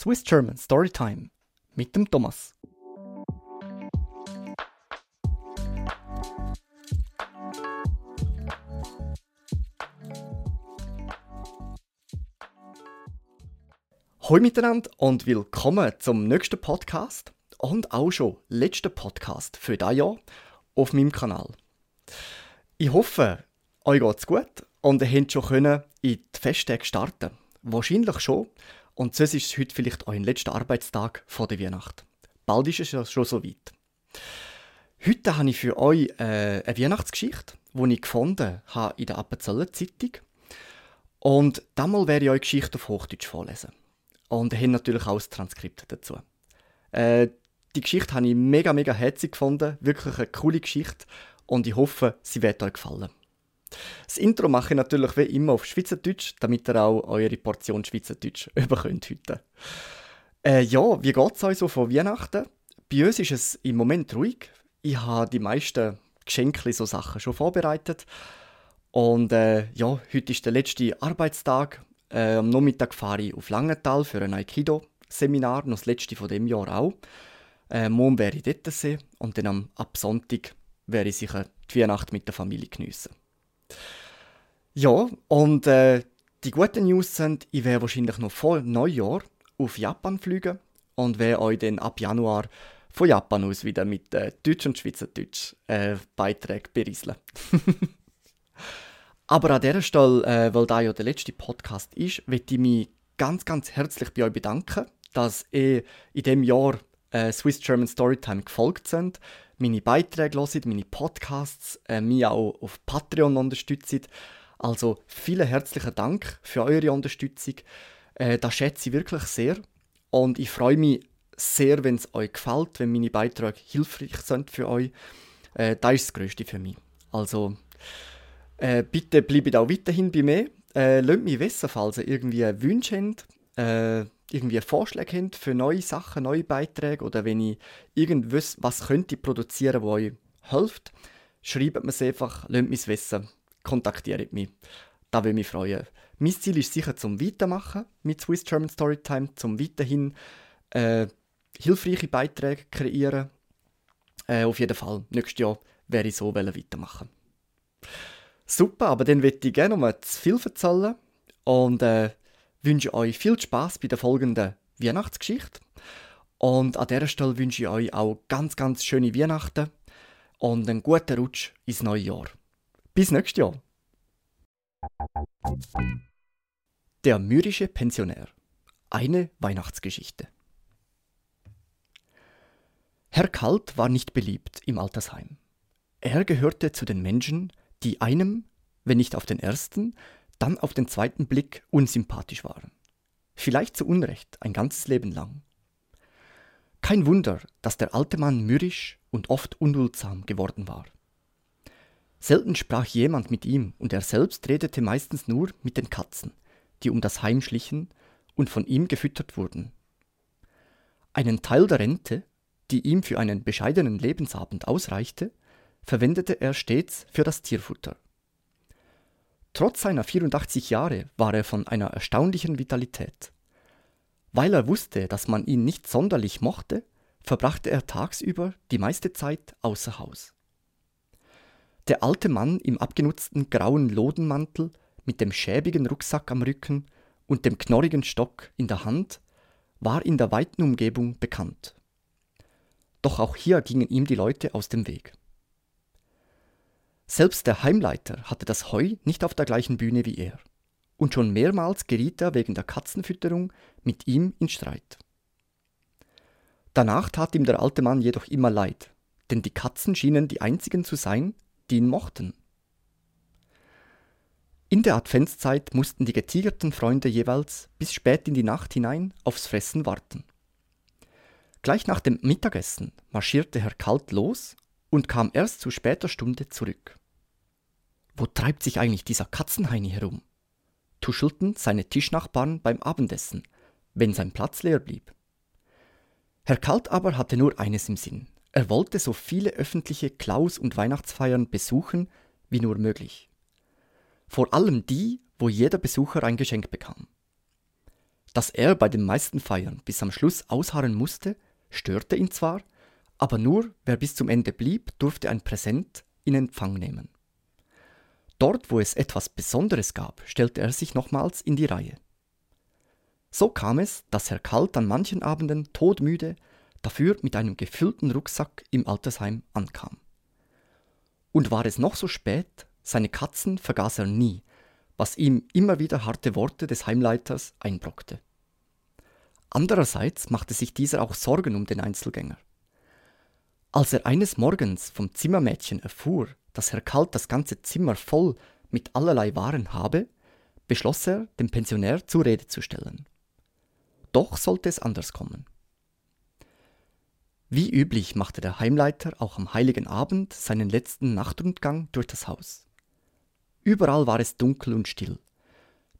[0.00, 1.28] Swiss German Storytime
[1.74, 2.54] mit dem Thomas.
[14.20, 20.16] Hallo miteinander und willkommen zum nächsten Podcast und auch schon letzten Podcast für dieses Jahr
[20.76, 21.50] auf meinem Kanal.
[22.76, 23.42] Ich hoffe,
[23.84, 27.32] euch geht's gut und ihr könnt schon in die Festtage starten.
[27.62, 28.46] Wahrscheinlich schon.
[28.98, 32.04] Und sonst ist es heute vielleicht euer letzter Arbeitstag vor der Weihnacht.
[32.46, 33.72] Bald ist es schon so weit.
[35.06, 39.72] Heute habe ich für euch äh, eine Weihnachtsgeschichte, die ich gefunden habe in der Appenzeller
[39.72, 40.14] Zeitung.
[41.20, 43.70] Und damals werde ich euch Geschichte auf Hochdeutsch vorlesen.
[44.30, 46.18] Und ich habe natürlich auch das Transkript dazu.
[46.90, 47.28] Äh,
[47.76, 49.78] die Geschichte habe ich mega, mega herzig gefunden.
[49.78, 51.06] Wirklich eine coole Geschichte.
[51.46, 53.10] Und ich hoffe, sie wird euch gefallen.
[54.06, 58.48] Das Intro mache ich natürlich wie immer auf Schweizerdeutsch, damit ihr auch eure Portion Schweizerdeutsch
[58.54, 59.42] überkommt heute.
[60.44, 62.46] Äh, ja, wie geht es euch so von Weihnachten?
[62.90, 64.50] Bei uns ist es im Moment ruhig.
[64.82, 68.06] Ich habe die meisten Geschenke, so Sachen schon vorbereitet.
[68.90, 71.84] Und äh, ja, heute ist der letzte Arbeitstag.
[72.10, 76.46] Äh, am Nachmittag fahre ich auf Langenthal für ein Aikido-Seminar, noch das letzte von dem
[76.46, 76.94] Jahr auch.
[77.70, 80.54] Äh, morgen werde ich dort sein und dann am, ab Sonntag
[80.86, 83.10] werde ich sicher die Weihnacht mit der Familie geniessen.
[84.74, 86.02] Ja, und äh,
[86.44, 89.22] die guten News sind, ich werde wahrscheinlich noch vor Neujahr
[89.58, 90.58] auf Japan fliegen
[90.94, 92.44] und werde euch dann ab Januar
[92.92, 97.16] von Japan aus wieder mit äh, Deutsch und Schweizerdeutsch äh, Beiträgen berieseln.
[99.26, 102.88] Aber an dieser Stelle, äh, weil da ja der letzte Podcast ist, möchte ich mich
[103.16, 106.78] ganz, ganz herzlich bei euch bedanken, dass ihr in dem Jahr
[107.10, 109.20] äh, Swiss German Storytime gefolgt sind,
[109.58, 114.08] meine Beiträge hört, meine Podcasts, äh, mich auch auf Patreon unterstützt.
[114.58, 117.54] Also vielen herzlichen Dank für eure Unterstützung.
[118.14, 119.56] Äh, das schätze ich wirklich sehr.
[120.10, 121.00] Und ich freue mich
[121.36, 124.90] sehr, wenn es euch gefällt, wenn meine Beiträge hilfreich sind für euch.
[125.54, 126.76] Äh, das ist das Größte für mich.
[127.12, 127.56] Also
[128.56, 130.50] äh, bitte bleibt auch weiterhin bei mir.
[130.74, 133.26] Äh, lasst mich wissen, falls ihr irgendwie Wünsche habt.
[133.56, 137.58] Äh, irgendwie Vorschläge habt für neue Sachen, neue Beiträge oder wenn ich
[137.94, 140.12] irgendwas was könnte produzieren, wo euch
[140.42, 140.92] hilft,
[141.40, 143.28] schreibt mir es einfach, lasst mich wissen,
[143.68, 144.50] kontaktiert mich.
[145.10, 145.86] Da würde mich freuen.
[146.18, 150.14] Mein Ziel ist sicher zum Weitermachen mit Swiss German Storytime, zum weiterhin
[150.70, 151.06] äh,
[151.58, 153.30] hilfreiche Beiträge kreieren.
[154.26, 157.08] Äh, auf jeden Fall, nächstes Jahr werde ich so weitermachen.
[158.46, 160.94] Super, aber dann würde ich gerne mal zu viel erzählen
[161.44, 162.10] und äh,
[162.62, 165.60] wünsche euch viel Spaß bei der folgenden Weihnachtsgeschichte.
[166.38, 169.70] Und an dieser Stelle wünsche ich euch auch ganz, ganz schöne Weihnachten
[170.38, 172.26] und einen guten Rutsch ins neue Jahr.
[172.98, 173.62] Bis nächstes Jahr.
[177.04, 178.26] Der mürrische Pensionär.
[178.90, 180.26] Eine Weihnachtsgeschichte.
[183.10, 185.36] Herr Kalt war nicht beliebt im Altersheim.
[186.00, 187.52] Er gehörte zu den Menschen,
[187.84, 188.46] die einem,
[188.84, 189.94] wenn nicht auf den ersten,
[190.40, 192.72] dann auf den zweiten Blick unsympathisch waren.
[193.36, 195.42] Vielleicht zu Unrecht, ein ganzes Leben lang.
[196.80, 200.84] Kein Wunder, dass der alte Mann mürrisch und oft unduldsam geworden war.
[202.20, 206.32] Selten sprach jemand mit ihm, und er selbst redete meistens nur mit den Katzen,
[206.82, 207.88] die um das Heim schlichen
[208.34, 209.72] und von ihm gefüttert wurden.
[211.12, 212.24] Einen Teil der Rente,
[212.70, 215.32] die ihm für einen bescheidenen Lebensabend ausreichte,
[215.84, 217.96] verwendete er stets für das Tierfutter.
[219.54, 223.32] Trotz seiner 84 Jahre war er von einer erstaunlichen Vitalität.
[224.32, 226.84] Weil er wusste, dass man ihn nicht sonderlich mochte,
[227.22, 230.34] verbrachte er tagsüber die meiste Zeit außer Haus.
[231.88, 234.70] Der alte Mann im abgenutzten grauen Lodenmantel
[235.06, 236.84] mit dem schäbigen Rucksack am Rücken
[237.26, 239.20] und dem knorrigen Stock in der Hand
[239.80, 241.74] war in der weiten Umgebung bekannt.
[243.00, 245.12] Doch auch hier gingen ihm die Leute aus dem Weg.
[247.06, 250.38] Selbst der Heimleiter hatte das Heu nicht auf der gleichen Bühne wie er.
[250.98, 253.50] Und schon mehrmals geriet er wegen der Katzenfütterung
[253.82, 254.98] mit ihm in Streit.
[256.74, 258.90] Danach tat ihm der alte Mann jedoch immer leid,
[259.30, 261.34] denn die Katzen schienen die einzigen zu sein,
[261.70, 262.34] die ihn mochten.
[264.70, 269.46] In der Adventszeit mussten die getigerten Freunde jeweils bis spät in die Nacht hinein aufs
[269.46, 270.24] Fressen warten.
[271.62, 274.56] Gleich nach dem Mittagessen marschierte Herr Kalt los
[274.90, 276.98] und kam erst zu später Stunde zurück.
[278.14, 280.22] Wo treibt sich eigentlich dieser Katzenheini herum?
[281.00, 283.44] tuschelten seine Tischnachbarn beim Abendessen,
[283.94, 285.14] wenn sein Platz leer blieb.
[286.44, 288.26] Herr Kalt aber hatte nur eines im Sinn.
[288.58, 292.08] Er wollte so viele öffentliche Klaus- und Weihnachtsfeiern besuchen,
[292.50, 293.30] wie nur möglich.
[294.26, 297.06] Vor allem die, wo jeder Besucher ein Geschenk bekam.
[298.34, 301.36] Dass er bei den meisten Feiern bis am Schluss ausharren musste,
[301.70, 302.60] störte ihn zwar,
[303.16, 307.10] aber nur wer bis zum Ende blieb, durfte ein Präsent in Empfang nehmen.
[308.40, 311.94] Dort, wo es etwas Besonderes gab, stellte er sich nochmals in die Reihe.
[313.30, 316.34] So kam es, dass Herr Kalt an manchen Abenden todmüde,
[316.82, 319.98] dafür mit einem gefüllten Rucksack im Altersheim ankam.
[321.32, 324.42] Und war es noch so spät, seine Katzen vergaß er nie,
[324.96, 328.20] was ihm immer wieder harte Worte des Heimleiters einbrockte.
[329.50, 332.38] Andererseits machte sich dieser auch Sorgen um den Einzelgänger.
[333.72, 338.34] Als er eines Morgens vom Zimmermädchen erfuhr, dass Herr Kalt das ganze Zimmer voll
[338.70, 340.08] mit allerlei Waren habe,
[340.66, 343.06] beschloss er, den Pensionär zur Rede zu stellen.
[344.12, 345.46] Doch sollte es anders kommen.
[347.50, 352.66] Wie üblich machte der Heimleiter auch am heiligen Abend seinen letzten Nachtrundgang durch das Haus.
[353.62, 355.18] Überall war es dunkel und still.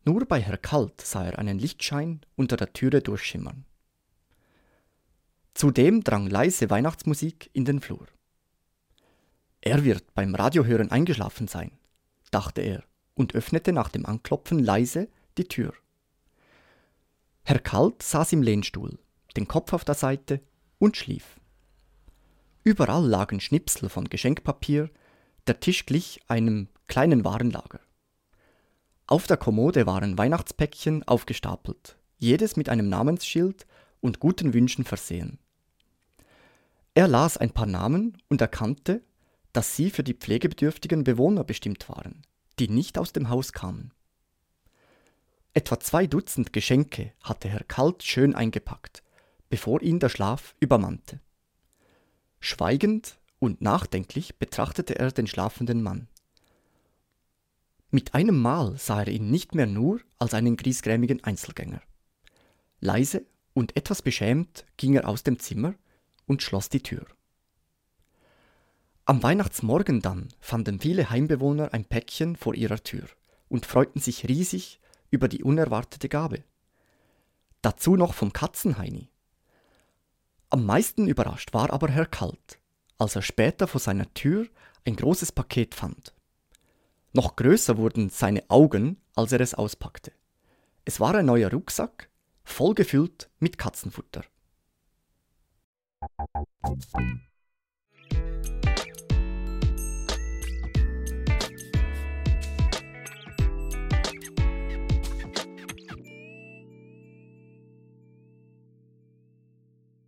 [0.05, 3.65] Nur bei Herr Kalt sah er einen Lichtschein unter der Türe durchschimmern.
[5.55, 8.07] Zudem drang leise Weihnachtsmusik in den Flur.
[9.63, 11.73] Er wird beim Radiohören eingeschlafen sein,
[12.31, 12.85] dachte er
[13.15, 15.09] und öffnete nach dem Anklopfen leise
[15.39, 15.73] die Tür.
[17.43, 18.99] Herr Kalt saß im Lehnstuhl,
[19.37, 20.43] den Kopf auf der Seite
[20.79, 21.38] und schlief.
[22.69, 24.91] Überall lagen Schnipsel von Geschenkpapier,
[25.47, 27.81] der Tisch glich einem kleinen Warenlager.
[29.07, 33.67] Auf der Kommode waren Weihnachtspäckchen aufgestapelt, jedes mit einem Namensschild
[34.03, 35.39] und guten Wünschen versehen.
[36.93, 39.03] Er las ein paar Namen und erkannte,
[39.55, 42.21] dass sie für die pflegebedürftigen Bewohner bestimmt waren,
[42.59, 43.95] die nicht aus dem Haus kamen.
[45.55, 49.03] Etwa zwei Dutzend Geschenke hatte Herr Kalt schön eingepackt,
[49.49, 51.23] bevor ihn der Schlaf übermannte.
[52.41, 56.09] Schweigend und nachdenklich betrachtete er den schlafenden Mann.
[57.91, 61.81] Mit einem Mal sah er ihn nicht mehr nur als einen griesgrämigen Einzelgänger.
[62.81, 63.25] Leise
[63.55, 65.75] und etwas beschämt ging er aus dem Zimmer
[66.27, 67.07] und schloss die Tür.
[69.05, 73.09] Am Weihnachtsmorgen dann fanden viele Heimbewohner ein Päckchen vor ihrer Tür
[73.49, 74.81] und freuten sich riesig
[75.11, 76.45] über die unerwartete Gabe.
[77.63, 79.09] Dazu noch vom Katzenheini.
[80.51, 82.59] Am meisten überrascht war aber Herr Kalt,
[82.97, 84.47] als er später vor seiner Tür
[84.87, 86.15] ein großes Paket fand.
[87.13, 90.13] Noch größer wurden seine Augen, als er es auspackte.
[90.87, 92.09] Es war ein neuer Rucksack,
[92.45, 94.25] voll gefüllt mit Katzenfutter.